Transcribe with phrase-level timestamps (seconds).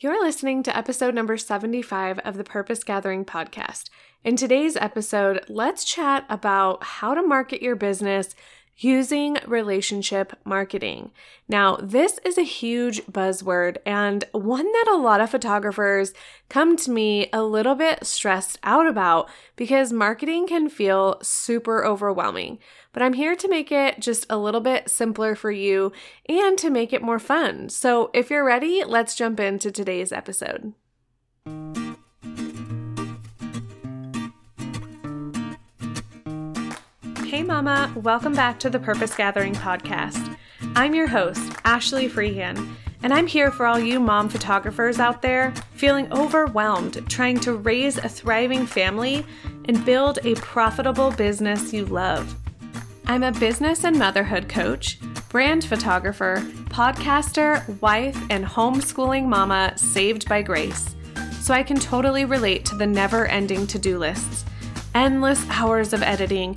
[0.00, 3.90] You're listening to episode number 75 of the Purpose Gathering podcast.
[4.22, 8.36] In today's episode, let's chat about how to market your business
[8.78, 11.10] using relationship marketing.
[11.48, 16.14] Now, this is a huge buzzword and one that a lot of photographers
[16.48, 22.58] come to me a little bit stressed out about because marketing can feel super overwhelming.
[22.92, 25.92] But I'm here to make it just a little bit simpler for you
[26.28, 27.68] and to make it more fun.
[27.68, 30.72] So if you're ready, let's jump into today's episode.
[37.28, 40.34] Hey, Mama, welcome back to the Purpose Gathering podcast.
[40.74, 45.52] I'm your host, Ashley Freehan, and I'm here for all you mom photographers out there
[45.72, 49.26] feeling overwhelmed trying to raise a thriving family
[49.66, 52.34] and build a profitable business you love.
[53.04, 54.98] I'm a business and motherhood coach,
[55.28, 56.36] brand photographer,
[56.70, 60.96] podcaster, wife, and homeschooling mama saved by grace.
[61.42, 64.46] So I can totally relate to the never ending to do lists,
[64.94, 66.56] endless hours of editing,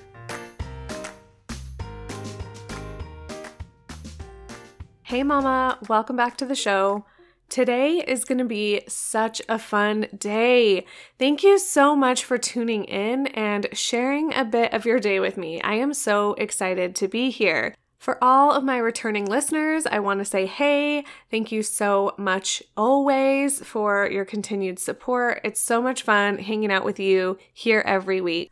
[5.11, 7.03] Hey, Mama, welcome back to the show.
[7.49, 10.85] Today is going to be such a fun day.
[11.19, 15.35] Thank you so much for tuning in and sharing a bit of your day with
[15.35, 15.61] me.
[15.63, 17.75] I am so excited to be here.
[17.99, 22.63] For all of my returning listeners, I want to say, hey, thank you so much
[22.77, 25.41] always for your continued support.
[25.43, 28.49] It's so much fun hanging out with you here every week.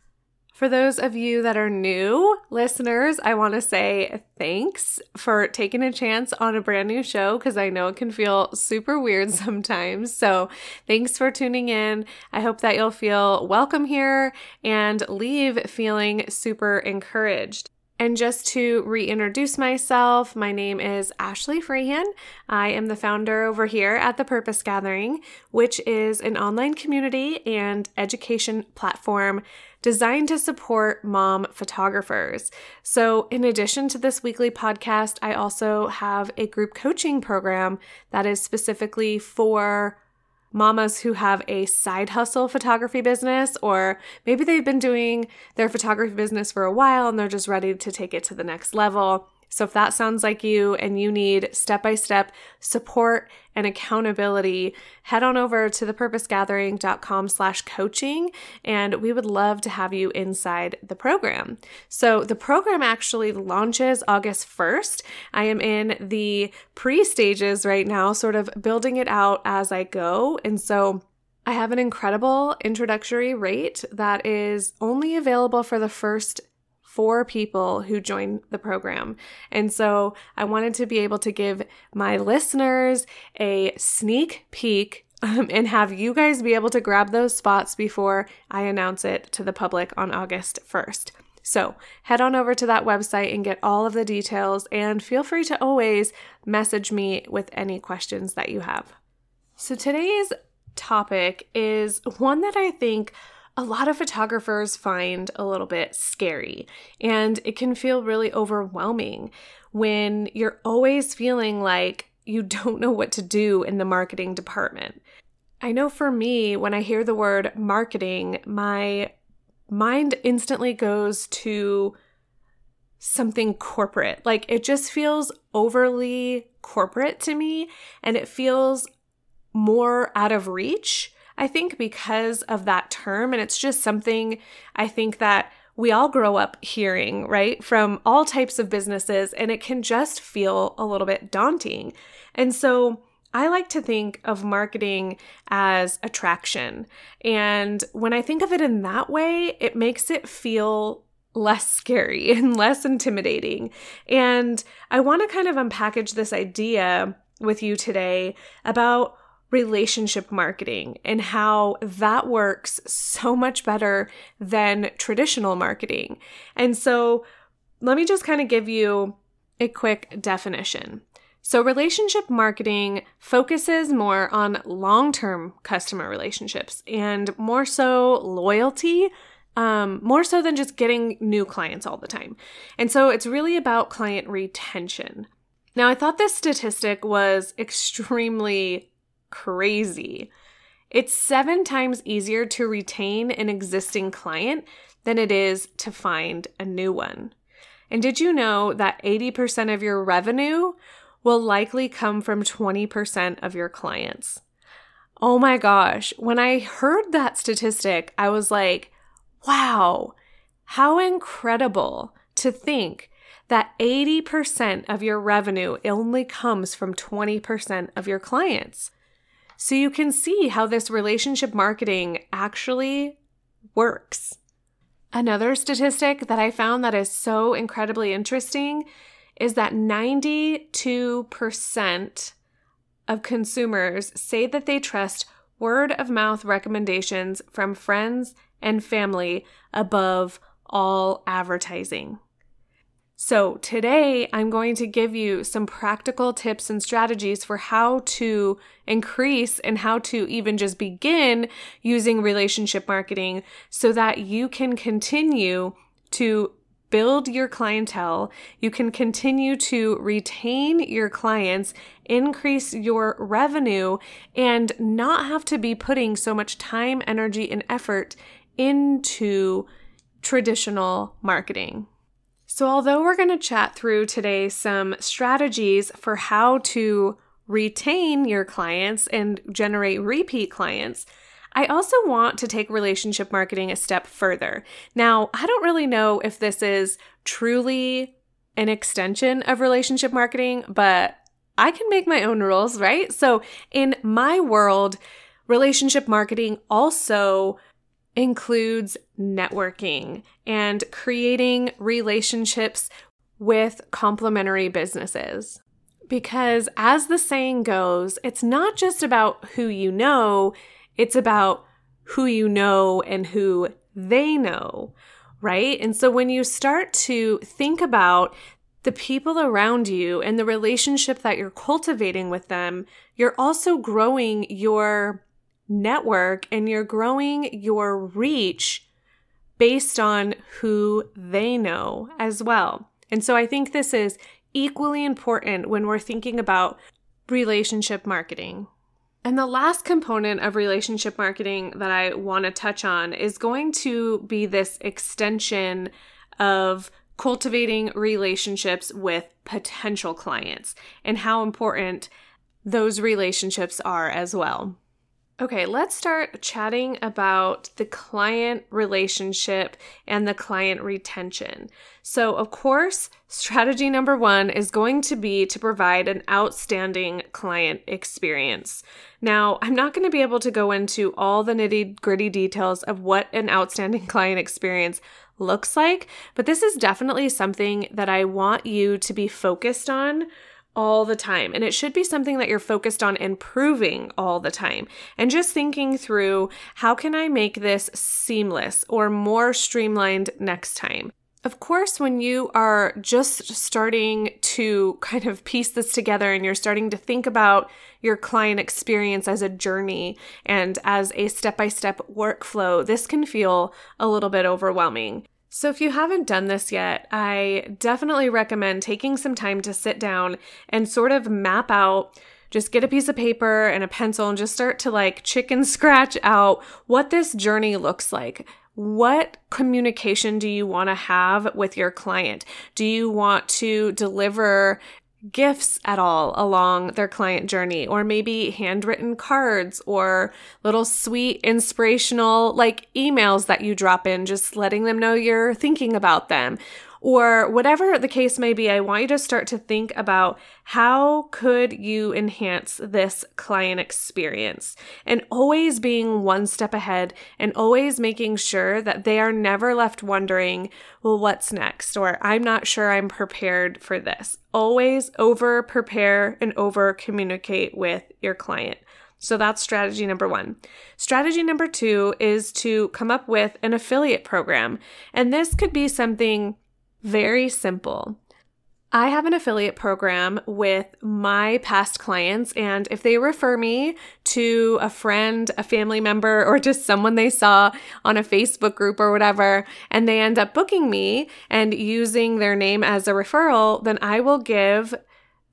[0.60, 5.82] For those of you that are new listeners, I want to say thanks for taking
[5.82, 9.30] a chance on a brand new show because I know it can feel super weird
[9.30, 10.14] sometimes.
[10.14, 10.50] So,
[10.86, 12.04] thanks for tuning in.
[12.30, 17.69] I hope that you'll feel welcome here and leave feeling super encouraged.
[18.00, 22.06] And just to reintroduce myself, my name is Ashley Freehan.
[22.48, 27.46] I am the founder over here at the Purpose Gathering, which is an online community
[27.46, 29.42] and education platform
[29.82, 32.50] designed to support mom photographers.
[32.82, 37.78] So, in addition to this weekly podcast, I also have a group coaching program
[38.12, 39.98] that is specifically for
[40.52, 46.14] mamas who have a side hustle photography business, or maybe they've been doing their photography
[46.14, 49.28] business for a while and they're just ready to take it to the next level.
[49.50, 54.74] So if that sounds like you and you need step by step support and accountability,
[55.02, 58.30] head on over to thepurposegathering.com slash coaching
[58.64, 61.58] and we would love to have you inside the program.
[61.88, 65.02] So the program actually launches August 1st.
[65.34, 69.82] I am in the pre stages right now, sort of building it out as I
[69.82, 70.38] go.
[70.44, 71.02] And so
[71.44, 76.40] I have an incredible introductory rate that is only available for the first
[76.90, 79.16] four people who join the program.
[79.52, 81.62] And so I wanted to be able to give
[81.94, 83.06] my listeners
[83.38, 88.28] a sneak peek um, and have you guys be able to grab those spots before
[88.50, 91.12] I announce it to the public on August 1st.
[91.42, 95.22] So head on over to that website and get all of the details, and feel
[95.22, 96.12] free to always
[96.44, 98.92] message me with any questions that you have.
[99.54, 100.32] So today's
[100.74, 103.12] topic is one that I think
[103.56, 106.66] a lot of photographers find a little bit scary
[107.00, 109.30] and it can feel really overwhelming
[109.72, 115.02] when you're always feeling like you don't know what to do in the marketing department.
[115.62, 119.12] I know for me, when I hear the word marketing, my
[119.68, 121.94] mind instantly goes to
[122.98, 124.24] something corporate.
[124.24, 127.68] Like it just feels overly corporate to me
[128.02, 128.86] and it feels
[129.52, 134.38] more out of reach I think because of that term, and it's just something
[134.76, 139.50] I think that we all grow up hearing, right, from all types of businesses, and
[139.50, 141.94] it can just feel a little bit daunting.
[142.34, 143.02] And so,
[143.32, 145.16] I like to think of marketing
[145.48, 146.86] as attraction.
[147.24, 152.32] And when I think of it in that way, it makes it feel less scary
[152.36, 153.70] and less intimidating.
[154.08, 158.34] And I want to kind of unpackage this idea with you today
[158.64, 159.16] about
[159.50, 166.18] relationship marketing and how that works so much better than traditional marketing.
[166.56, 167.24] And so,
[167.80, 169.16] let me just kind of give you
[169.58, 171.02] a quick definition.
[171.42, 179.10] So, relationship marketing focuses more on long term customer relationships and more so loyalty
[179.56, 182.36] um, more so than just getting new clients all the time.
[182.78, 185.26] And so it's really about client retention.
[185.76, 188.89] Now, I thought this statistic was extremely
[189.30, 190.30] crazy.
[190.90, 194.64] It's seven times easier to retain an existing client
[195.04, 197.32] than it is to find a new one.
[197.90, 200.72] And did you know that 80% of your revenue
[201.22, 204.40] will likely come from 20% of your clients?
[205.20, 208.90] Oh my gosh, when I heard that statistic, I was like,
[209.46, 210.14] wow,
[210.64, 213.10] how incredible to think
[213.48, 218.92] that 80% of your revenue only comes from 20% of your clients.
[219.62, 223.18] So you can see how this relationship marketing actually
[223.74, 224.38] works.
[225.12, 228.84] Another statistic that I found that is so incredibly interesting
[229.38, 232.32] is that 92%
[233.06, 235.26] of consumers say that they trust
[235.58, 240.40] word of mouth recommendations from friends and family above
[240.70, 242.18] all advertising.
[243.22, 248.58] So, today I'm going to give you some practical tips and strategies for how to
[248.86, 251.50] increase and how to even just begin
[251.82, 255.74] using relationship marketing so that you can continue
[256.12, 256.52] to
[256.88, 261.74] build your clientele, you can continue to retain your clients,
[262.06, 263.98] increase your revenue,
[264.34, 268.16] and not have to be putting so much time, energy, and effort
[268.56, 269.66] into
[270.22, 271.86] traditional marketing.
[272.52, 277.16] So, although we're going to chat through today some strategies for how to
[277.46, 281.06] retain your clients and generate repeat clients,
[281.52, 284.64] I also want to take relationship marketing a step further.
[284.96, 288.16] Now, I don't really know if this is truly
[288.56, 291.16] an extension of relationship marketing, but
[291.56, 293.12] I can make my own rules, right?
[293.12, 294.96] So, in my world,
[295.46, 297.58] relationship marketing also
[298.16, 302.90] includes networking and creating relationships
[303.38, 305.60] with complementary businesses.
[306.08, 310.54] Because as the saying goes, it's not just about who you know,
[310.96, 311.64] it's about
[312.02, 314.92] who you know and who they know,
[315.40, 315.80] right?
[315.80, 318.34] And so when you start to think about
[318.82, 324.46] the people around you and the relationship that you're cultivating with them, you're also growing
[324.50, 325.24] your
[325.70, 328.86] network and you're growing your reach
[329.56, 332.90] based on who they know as well.
[333.10, 334.18] And so I think this is
[334.52, 336.78] equally important when we're thinking about
[337.28, 338.66] relationship marketing.
[339.24, 343.72] And the last component of relationship marketing that I want to touch on is going
[343.72, 345.90] to be this extension
[346.38, 350.74] of cultivating relationships with potential clients
[351.04, 352.08] and how important
[352.64, 354.76] those relationships are as well.
[355.40, 361.70] Okay, let's start chatting about the client relationship and the client retention.
[362.02, 367.80] So, of course, strategy number one is going to be to provide an outstanding client
[367.86, 368.82] experience.
[369.22, 372.82] Now, I'm not going to be able to go into all the nitty gritty details
[372.82, 375.00] of what an outstanding client experience
[375.38, 380.26] looks like, but this is definitely something that I want you to be focused on
[380.80, 381.52] all the time.
[381.54, 384.88] And it should be something that you're focused on improving all the time.
[385.18, 391.12] And just thinking through how can I make this seamless or more streamlined next time?
[391.44, 396.54] Of course, when you are just starting to kind of piece this together and you're
[396.54, 397.70] starting to think about
[398.00, 403.26] your client experience as a journey and as a step by step workflow, this can
[403.26, 405.26] feel a little bit overwhelming.
[405.52, 409.98] So, if you haven't done this yet, I definitely recommend taking some time to sit
[409.98, 410.36] down
[410.68, 412.16] and sort of map out.
[412.50, 415.64] Just get a piece of paper and a pencil and just start to like chicken
[415.64, 418.46] scratch out what this journey looks like.
[418.76, 422.44] What communication do you want to have with your client?
[422.76, 424.80] Do you want to deliver
[425.32, 430.32] gifts at all along their client journey, or maybe handwritten cards or
[430.64, 435.94] little sweet inspirational like emails that you drop in, just letting them know you're thinking
[435.94, 436.58] about them
[437.00, 441.28] or whatever the case may be, I want you to start to think about how
[441.30, 444.76] could you enhance this client experience
[445.06, 450.02] and always being one step ahead and always making sure that they are never left
[450.02, 450.68] wondering,
[451.02, 451.96] well, what's next?
[451.96, 454.36] Or I'm not sure I'm prepared for this.
[454.52, 458.78] Always over prepare and over communicate with your client.
[459.22, 460.56] So that's strategy number one.
[460.96, 464.78] Strategy number two is to come up with an affiliate program.
[465.12, 466.56] And this could be something
[467.02, 468.18] very simple.
[468.92, 474.78] I have an affiliate program with my past clients, and if they refer me to
[474.80, 477.70] a friend, a family member, or just someone they saw
[478.04, 482.56] on a Facebook group or whatever, and they end up booking me and using their
[482.56, 484.92] name as a referral, then I will give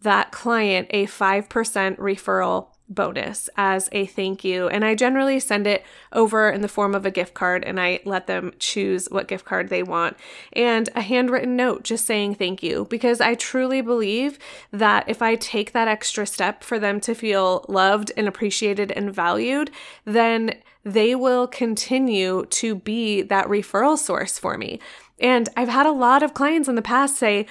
[0.01, 1.47] that client a 5%
[1.97, 4.67] referral bonus as a thank you.
[4.67, 7.99] And I generally send it over in the form of a gift card and I
[8.05, 10.17] let them choose what gift card they want
[10.53, 14.39] and a handwritten note just saying thank you because I truly believe
[14.71, 19.13] that if I take that extra step for them to feel loved and appreciated and
[19.13, 19.71] valued,
[20.05, 20.53] then
[20.83, 24.79] they will continue to be that referral source for me.
[25.19, 27.45] And I've had a lot of clients in the past say,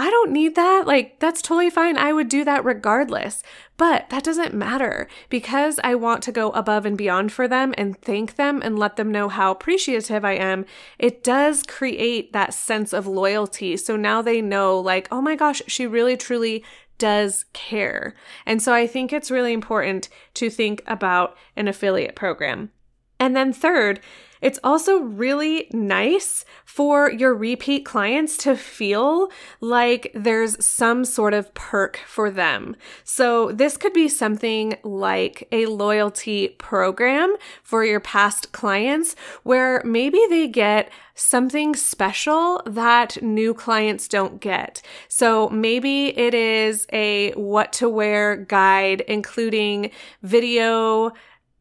[0.00, 0.86] I don't need that.
[0.86, 1.98] Like, that's totally fine.
[1.98, 3.42] I would do that regardless.
[3.76, 8.00] But that doesn't matter because I want to go above and beyond for them and
[8.00, 10.66] thank them and let them know how appreciative I am.
[10.98, 13.76] It does create that sense of loyalty.
[13.76, 16.64] So now they know, like, oh my gosh, she really truly
[16.98, 18.14] does care.
[18.46, 22.70] And so I think it's really important to think about an affiliate program.
[23.20, 24.00] And then, third,
[24.40, 29.30] it's also really nice for your repeat clients to feel
[29.60, 32.76] like there's some sort of perk for them.
[33.04, 40.20] So, this could be something like a loyalty program for your past clients where maybe
[40.28, 44.80] they get something special that new clients don't get.
[45.08, 49.90] So maybe it is a what to wear guide, including
[50.22, 51.12] video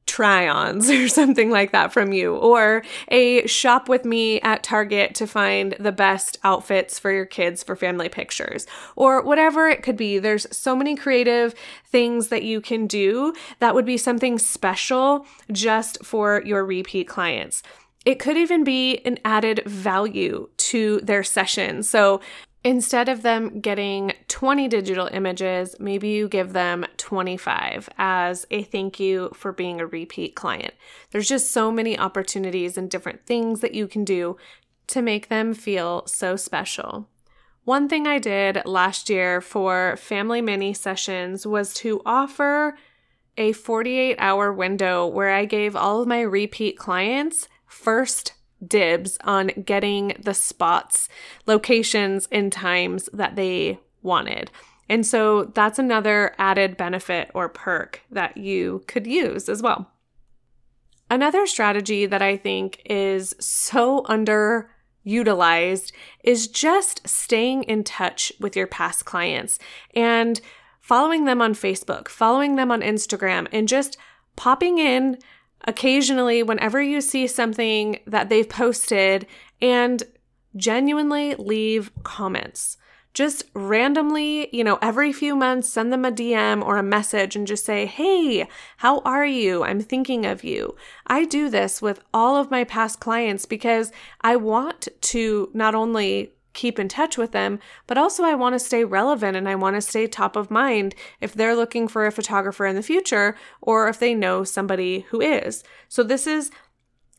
[0.07, 5.13] try ons or something like that from you, or a shop with me at Target
[5.15, 9.97] to find the best outfits for your kids for family pictures, or whatever it could
[9.97, 10.17] be.
[10.17, 11.53] There's so many creative
[11.85, 17.61] things that you can do that would be something special just for your repeat clients.
[18.05, 21.83] It could even be an added value to their session.
[21.83, 22.21] So
[22.67, 28.99] Instead of them getting 20 digital images, maybe you give them 25 as a thank
[28.99, 30.73] you for being a repeat client.
[31.11, 34.35] There's just so many opportunities and different things that you can do
[34.87, 37.07] to make them feel so special.
[37.63, 42.77] One thing I did last year for family mini sessions was to offer
[43.37, 48.33] a 48 hour window where I gave all of my repeat clients first
[48.65, 51.09] dibs on getting the spots,
[51.45, 54.51] locations, and times that they wanted.
[54.89, 59.91] And so that's another added benefit or perk that you could use as well.
[61.09, 65.91] Another strategy that I think is so underutilized
[66.23, 69.57] is just staying in touch with your past clients
[69.93, 70.41] and
[70.81, 73.97] following them on Facebook, following them on Instagram, and just
[74.35, 75.17] popping in
[75.65, 79.25] occasionally whenever you see something that they've posted
[79.61, 80.03] and
[80.55, 82.77] genuinely leave comments.
[83.13, 87.47] Just randomly, you know, every few months, send them a DM or a message and
[87.47, 88.47] just say, Hey,
[88.77, 89.63] how are you?
[89.63, 90.75] I'm thinking of you.
[91.07, 96.33] I do this with all of my past clients because I want to not only
[96.57, 99.75] keep in touch with them, but also I want to stay relevant and I want
[99.75, 103.87] to stay top of mind if they're looking for a photographer in the future or
[103.87, 105.63] if they know somebody who is.
[105.87, 106.51] So this is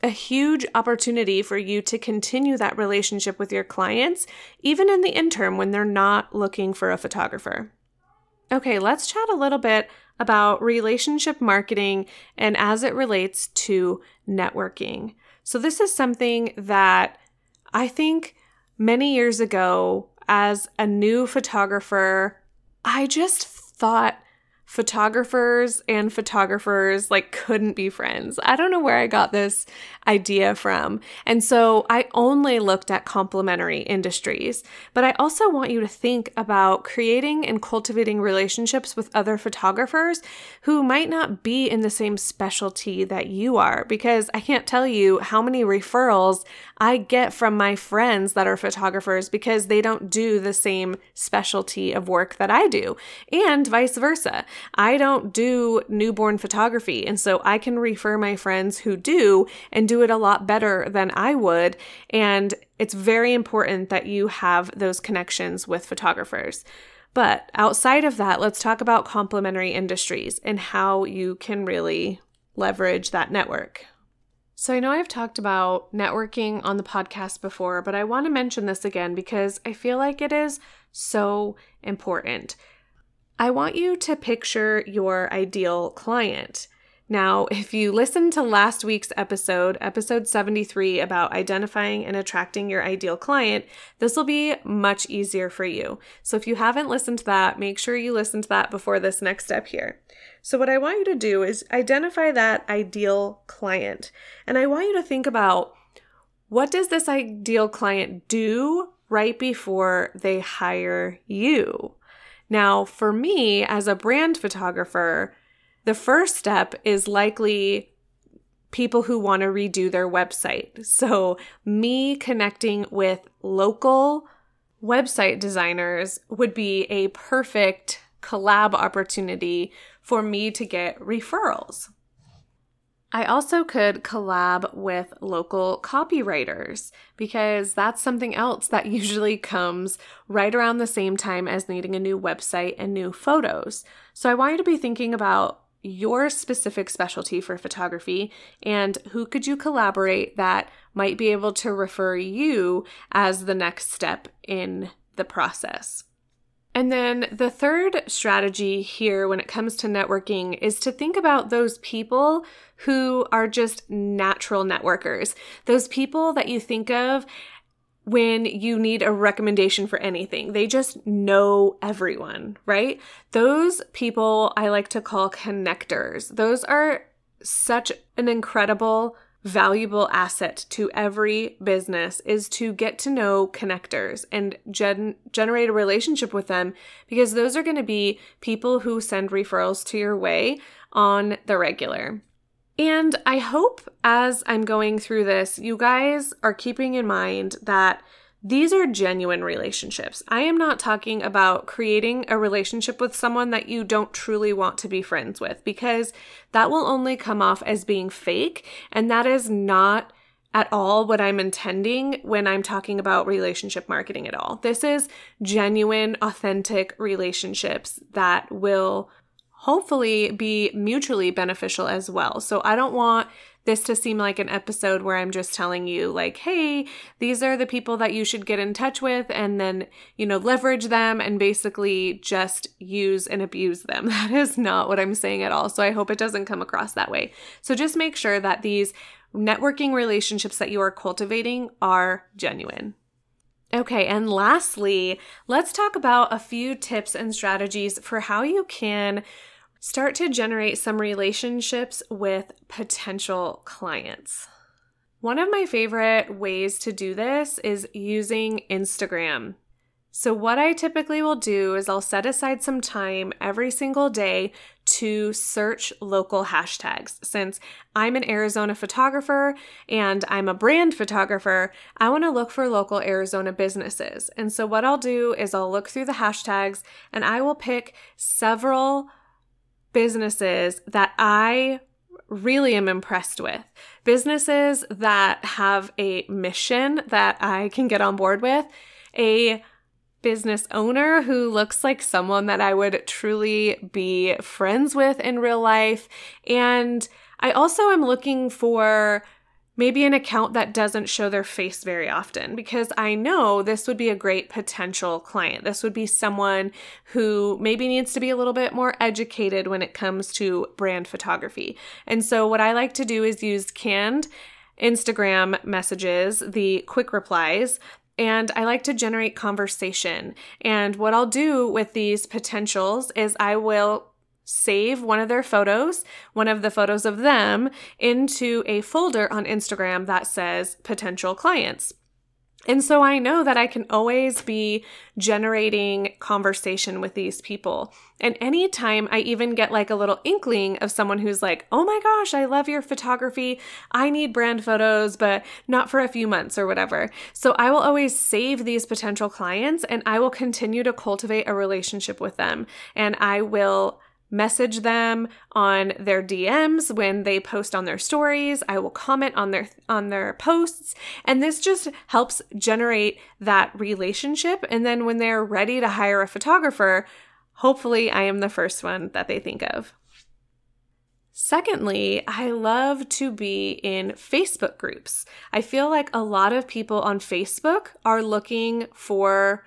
[0.03, 4.27] a huge opportunity for you to continue that relationship with your clients,
[4.61, 7.73] even in the interim when they're not looking for a photographer.
[8.51, 9.89] Okay, let's chat a little bit
[10.21, 15.15] about relationship marketing and as it relates to networking.
[15.45, 17.19] So, this is something that
[17.73, 18.35] I think
[18.79, 22.41] many years ago as a new photographer,
[22.85, 24.19] I just thought
[24.69, 28.39] photographers and photographers like couldn't be friends.
[28.43, 29.65] I don't know where I got this
[30.07, 31.01] idea from.
[31.25, 34.63] And so I only looked at complementary industries.
[34.93, 40.21] But I also want you to think about creating and cultivating relationships with other photographers
[40.63, 44.87] who might not be in the same specialty that you are because I can't tell
[44.87, 46.45] you how many referrals
[46.77, 51.93] I get from my friends that are photographers because they don't do the same specialty
[51.93, 52.97] of work that I do,
[53.33, 54.45] and vice versa.
[54.75, 59.89] I don't do newborn photography, and so I can refer my friends who do and
[59.89, 61.77] do it a lot better than I would.
[62.11, 66.65] And it's very important that you have those connections with photographers.
[67.15, 72.21] But outside of that, let's talk about complementary industries and how you can really
[72.55, 73.87] leverage that network.
[74.55, 78.31] So, I know I've talked about networking on the podcast before, but I want to
[78.31, 80.59] mention this again because I feel like it is
[80.91, 82.57] so important.
[83.41, 86.67] I want you to picture your ideal client.
[87.09, 92.83] Now, if you listened to last week's episode, episode 73, about identifying and attracting your
[92.83, 93.65] ideal client,
[94.01, 96.01] this will be much easier for you.
[96.23, 99.23] So, if you haven't listened to that, make sure you listen to that before this
[99.23, 100.01] next step here.
[100.43, 104.11] So, what I want you to do is identify that ideal client.
[104.49, 105.75] And I want you to think about
[106.49, 111.95] what does this ideal client do right before they hire you?
[112.51, 115.35] Now, for me as a brand photographer,
[115.85, 117.93] the first step is likely
[118.71, 120.85] people who want to redo their website.
[120.85, 124.29] So, me connecting with local
[124.83, 131.89] website designers would be a perfect collab opportunity for me to get referrals.
[133.11, 139.99] I also could collab with local copywriters because that's something else that usually comes
[140.29, 143.85] right around the same time as needing a new website and new photos.
[144.13, 149.25] So I want you to be thinking about your specific specialty for photography and who
[149.25, 154.91] could you collaborate that might be able to refer you as the next step in
[155.17, 156.05] the process.
[156.75, 161.51] And then the third strategy here when it comes to networking is to think about
[161.51, 162.45] those people
[162.85, 165.35] who are just natural networkers,
[165.65, 167.27] those people that you think of
[168.05, 170.53] when you need a recommendation for anything.
[170.53, 173.01] They just know everyone, right?
[173.33, 176.35] Those people I like to call connectors.
[176.35, 177.03] Those are
[177.43, 184.59] such an incredible valuable asset to every business is to get to know connectors and
[184.71, 186.75] gen- generate a relationship with them
[187.07, 190.59] because those are going to be people who send referrals to your way
[190.93, 192.21] on the regular.
[192.79, 198.03] And I hope as I'm going through this, you guys are keeping in mind that
[198.43, 200.23] these are genuine relationships.
[200.29, 204.79] I am not talking about creating a relationship with someone that you don't truly want
[204.79, 206.13] to be friends with because
[206.53, 208.65] that will only come off as being fake.
[208.93, 210.13] And that is not
[210.55, 214.57] at all what I'm intending when I'm talking about relationship marketing at all.
[214.63, 215.09] This is
[215.43, 219.11] genuine, authentic relationships that will
[219.51, 222.41] hopefully be mutually beneficial as well.
[222.41, 223.29] So I don't want
[223.69, 226.87] this to seem like an episode where I'm just telling you, like, hey,
[227.19, 230.39] these are the people that you should get in touch with, and then, you know,
[230.39, 234.09] leverage them and basically just use and abuse them.
[234.19, 235.69] That is not what I'm saying at all.
[235.69, 237.33] So I hope it doesn't come across that way.
[237.61, 238.95] So just make sure that these
[239.35, 242.95] networking relationships that you are cultivating are genuine.
[243.73, 249.23] Okay, and lastly, let's talk about a few tips and strategies for how you can
[249.81, 254.49] Start to generate some relationships with potential clients.
[255.21, 259.55] One of my favorite ways to do this is using Instagram.
[260.11, 264.53] So, what I typically will do is I'll set aside some time every single day
[264.87, 267.25] to search local hashtags.
[267.25, 267.61] Since
[267.95, 269.55] I'm an Arizona photographer
[269.89, 274.29] and I'm a brand photographer, I want to look for local Arizona businesses.
[274.37, 277.95] And so, what I'll do is I'll look through the hashtags and I will pick
[278.17, 279.09] several
[279.93, 281.81] businesses that I
[282.29, 283.63] really am impressed with.
[284.05, 288.67] Businesses that have a mission that I can get on board with,
[289.17, 289.63] a
[290.21, 295.61] business owner who looks like someone that I would truly be friends with in real
[295.61, 296.09] life.
[296.47, 297.09] And
[297.41, 299.25] I also am looking for
[299.79, 303.97] maybe an account that doesn't show their face very often because I know this would
[303.97, 305.65] be a great potential client.
[305.65, 306.73] This would be someone
[307.13, 311.09] who maybe needs to be a little bit more educated when it comes to brand
[311.09, 311.79] photography.
[312.07, 314.27] And so, what I like to do is use canned
[314.83, 317.79] Instagram messages, the quick replies,
[318.19, 320.35] and I like to generate conversation.
[320.61, 324.09] And what I'll do with these potentials is I will
[324.49, 329.45] save one of their photos, one of the photos of them, into a folder on
[329.45, 331.93] Instagram that says potential clients.
[332.67, 334.85] And so I know that I can always be
[335.17, 337.93] generating conversation with these people.
[338.21, 342.01] And anytime I even get like a little inkling of someone who's like, oh my
[342.03, 343.61] gosh, I love your photography.
[343.93, 347.11] I need brand photos, but not for a few months or whatever.
[347.33, 351.55] So I will always save these potential clients and I will continue to cultivate a
[351.55, 352.67] relationship with them.
[352.97, 358.63] And I will message them on their DMs when they post on their stories.
[358.69, 364.65] I will comment on their on their posts and this just helps generate that relationship
[364.71, 367.07] and then when they're ready to hire a photographer,
[367.55, 369.93] hopefully I am the first one that they think of.
[371.41, 375.25] Secondly, I love to be in Facebook groups.
[375.53, 379.65] I feel like a lot of people on Facebook are looking for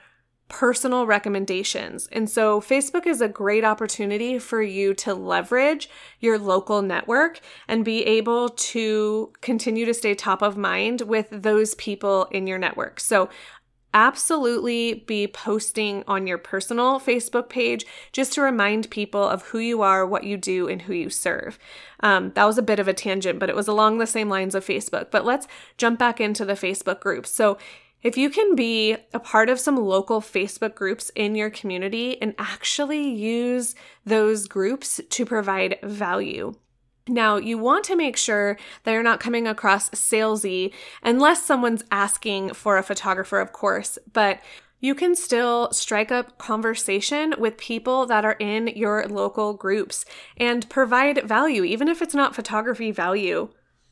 [0.51, 2.07] personal recommendations.
[2.11, 7.85] And so Facebook is a great opportunity for you to leverage your local network and
[7.85, 12.99] be able to continue to stay top of mind with those people in your network.
[12.99, 13.29] So
[13.93, 19.81] absolutely be posting on your personal Facebook page just to remind people of who you
[19.81, 21.57] are, what you do, and who you serve.
[22.01, 24.53] Um, that was a bit of a tangent, but it was along the same lines
[24.53, 25.11] of Facebook.
[25.11, 27.31] But let's jump back into the Facebook groups.
[27.31, 27.57] So
[28.03, 32.35] if you can be a part of some local Facebook groups in your community and
[32.37, 36.53] actually use those groups to provide value.
[37.07, 40.71] Now, you want to make sure that you're not coming across salesy
[41.03, 44.39] unless someone's asking for a photographer, of course, but
[44.79, 50.05] you can still strike up conversation with people that are in your local groups
[50.37, 53.49] and provide value, even if it's not photography value.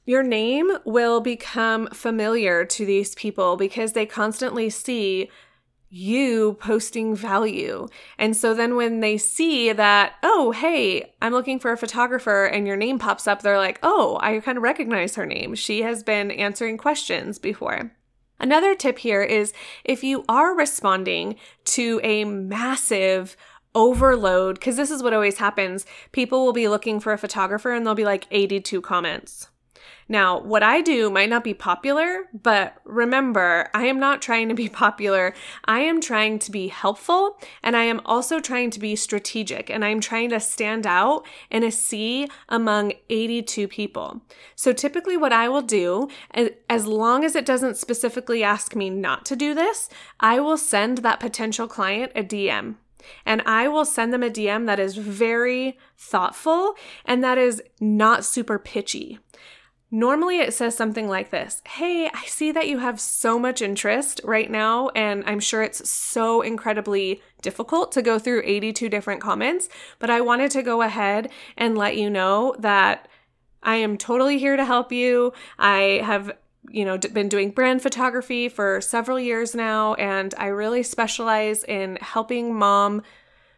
[0.09, 5.29] Your name will become familiar to these people because they constantly see
[5.87, 7.87] you posting value.
[8.17, 12.65] And so then when they see that, oh, hey, I'm looking for a photographer and
[12.65, 15.53] your name pops up, they're like, oh, I kind of recognize her name.
[15.53, 17.91] She has been answering questions before.
[18.39, 19.53] Another tip here is
[19.85, 23.37] if you are responding to a massive
[23.75, 27.85] overload, because this is what always happens, people will be looking for a photographer and
[27.85, 29.49] there'll be like 82 comments.
[30.11, 34.55] Now, what I do might not be popular, but remember, I am not trying to
[34.55, 35.35] be popular.
[35.65, 39.85] I am trying to be helpful and I am also trying to be strategic and
[39.85, 44.21] I'm trying to stand out in a sea among 82 people.
[44.55, 46.09] So typically, what I will do,
[46.67, 50.99] as long as it doesn't specifically ask me not to do this, I will send
[50.99, 52.75] that potential client a DM.
[53.25, 56.73] And I will send them a DM that is very thoughtful
[57.05, 59.19] and that is not super pitchy.
[59.91, 64.21] Normally it says something like this Hey, I see that you have so much interest
[64.23, 69.67] right now, and I'm sure it's so incredibly difficult to go through 82 different comments,
[69.97, 73.07] but I wanted to go ahead and let you know that
[73.63, 75.33] I am totally here to help you.
[75.57, 76.31] I have
[76.69, 81.97] you know been doing brand photography for several years now and I really specialize in
[82.01, 83.01] helping mom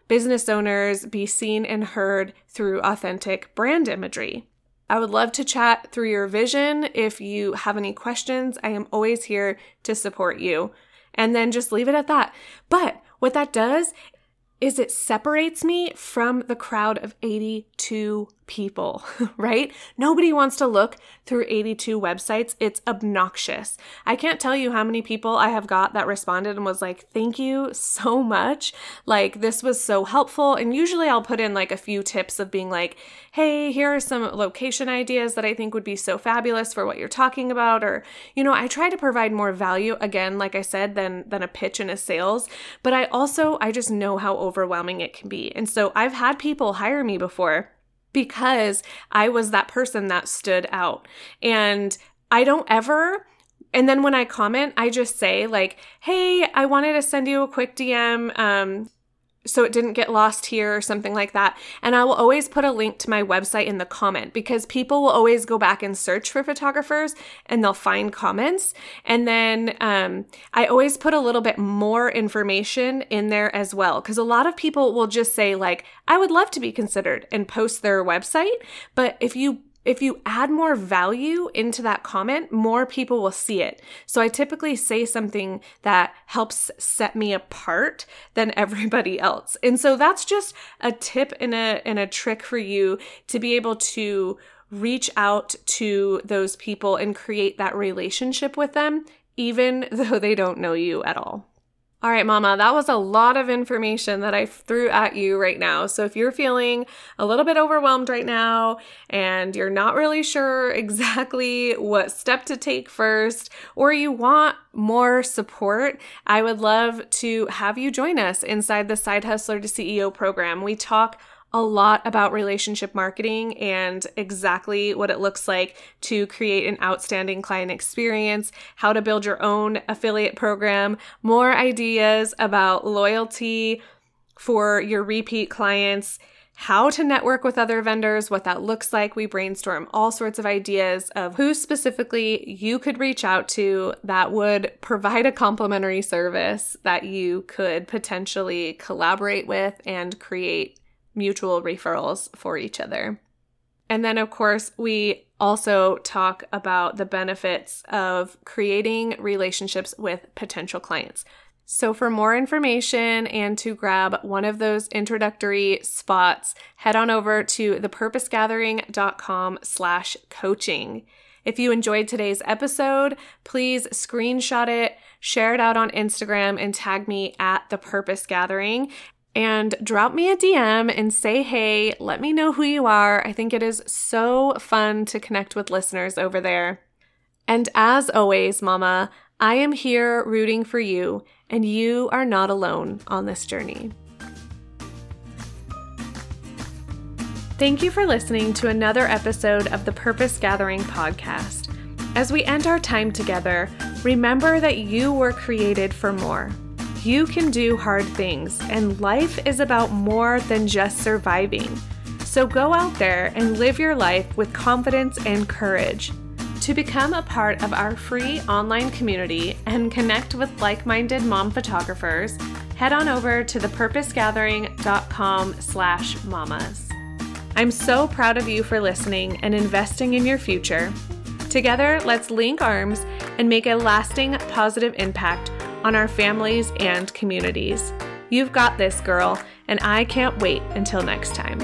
[0.07, 4.47] business owners be seen and heard through authentic brand imagery.
[4.91, 6.89] I would love to chat through your vision.
[6.93, 10.71] If you have any questions, I am always here to support you.
[11.15, 12.35] And then just leave it at that.
[12.67, 13.93] But what that does
[14.59, 19.01] is it separates me from the crowd of 82 people,
[19.37, 19.73] right?
[19.97, 22.53] Nobody wants to look through 82 websites.
[22.59, 23.77] It's obnoxious.
[24.05, 27.09] I can't tell you how many people I have got that responded and was like,
[27.11, 28.73] thank you so much.
[29.05, 30.55] Like, this was so helpful.
[30.55, 32.97] And usually I'll put in like a few tips of being like,
[33.31, 36.97] hey, here are some location ideas that I think would be so fabulous for what
[36.97, 37.85] you're talking about.
[37.85, 38.03] Or,
[38.35, 41.47] you know, I try to provide more value, again, like I said, than, than a
[41.47, 42.49] pitch and a sales.
[42.83, 45.55] But I also, I just know how overwhelming it can be.
[45.55, 47.71] And so I've had people hire me before
[48.13, 51.07] because I was that person that stood out.
[51.41, 51.97] And
[52.29, 53.25] I don't ever
[53.73, 57.41] and then when I comment, I just say like, "Hey, I wanted to send you
[57.43, 58.37] a quick DM.
[58.37, 58.89] Um,
[59.45, 61.57] so it didn't get lost here or something like that.
[61.81, 65.01] And I will always put a link to my website in the comment because people
[65.01, 67.15] will always go back and search for photographers
[67.47, 68.73] and they'll find comments.
[69.03, 73.99] And then um, I always put a little bit more information in there as well
[73.99, 77.27] because a lot of people will just say, like, I would love to be considered
[77.31, 78.57] and post their website.
[78.93, 83.61] But if you if you add more value into that comment, more people will see
[83.61, 83.81] it.
[84.05, 89.57] So I typically say something that helps set me apart than everybody else.
[89.63, 93.55] And so that's just a tip and a and a trick for you to be
[93.55, 94.37] able to
[94.69, 99.03] reach out to those people and create that relationship with them
[99.37, 101.50] even though they don't know you at all.
[102.03, 105.59] All right, Mama, that was a lot of information that I threw at you right
[105.59, 105.85] now.
[105.85, 106.87] So if you're feeling
[107.19, 112.57] a little bit overwhelmed right now and you're not really sure exactly what step to
[112.57, 118.41] take first, or you want more support, I would love to have you join us
[118.41, 120.63] inside the Side Hustler to CEO program.
[120.63, 121.21] We talk
[121.53, 127.41] a lot about relationship marketing and exactly what it looks like to create an outstanding
[127.41, 133.81] client experience, how to build your own affiliate program, more ideas about loyalty
[134.37, 136.17] for your repeat clients,
[136.55, 139.15] how to network with other vendors, what that looks like.
[139.15, 144.31] We brainstorm all sorts of ideas of who specifically you could reach out to that
[144.31, 150.77] would provide a complimentary service that you could potentially collaborate with and create
[151.15, 153.19] mutual referrals for each other.
[153.89, 160.79] And then, of course, we also talk about the benefits of creating relationships with potential
[160.79, 161.25] clients.
[161.65, 167.43] So for more information and to grab one of those introductory spots, head on over
[167.43, 171.05] to thepurposegathering.com slash coaching.
[171.43, 177.07] If you enjoyed today's episode, please screenshot it, share it out on Instagram, and tag
[177.07, 178.91] me at The Purpose Gathering.
[179.35, 183.25] And drop me a DM and say hey, let me know who you are.
[183.25, 186.81] I think it is so fun to connect with listeners over there.
[187.47, 193.01] And as always, Mama, I am here rooting for you, and you are not alone
[193.07, 193.91] on this journey.
[197.57, 201.75] Thank you for listening to another episode of the Purpose Gathering podcast.
[202.15, 203.69] As we end our time together,
[204.03, 206.51] remember that you were created for more.
[207.03, 211.75] You can do hard things, and life is about more than just surviving.
[212.19, 216.11] So go out there and live your life with confidence and courage.
[216.61, 222.37] To become a part of our free online community and connect with like-minded mom photographers,
[222.75, 226.87] head on over to thepurposegathering.com slash mamas.
[227.55, 230.93] I'm so proud of you for listening and investing in your future.
[231.49, 233.03] Together, let's link arms
[233.39, 235.51] and make a lasting positive impact
[235.83, 237.93] on our families and communities.
[238.29, 241.59] You've got this, girl, and I can't wait until next time.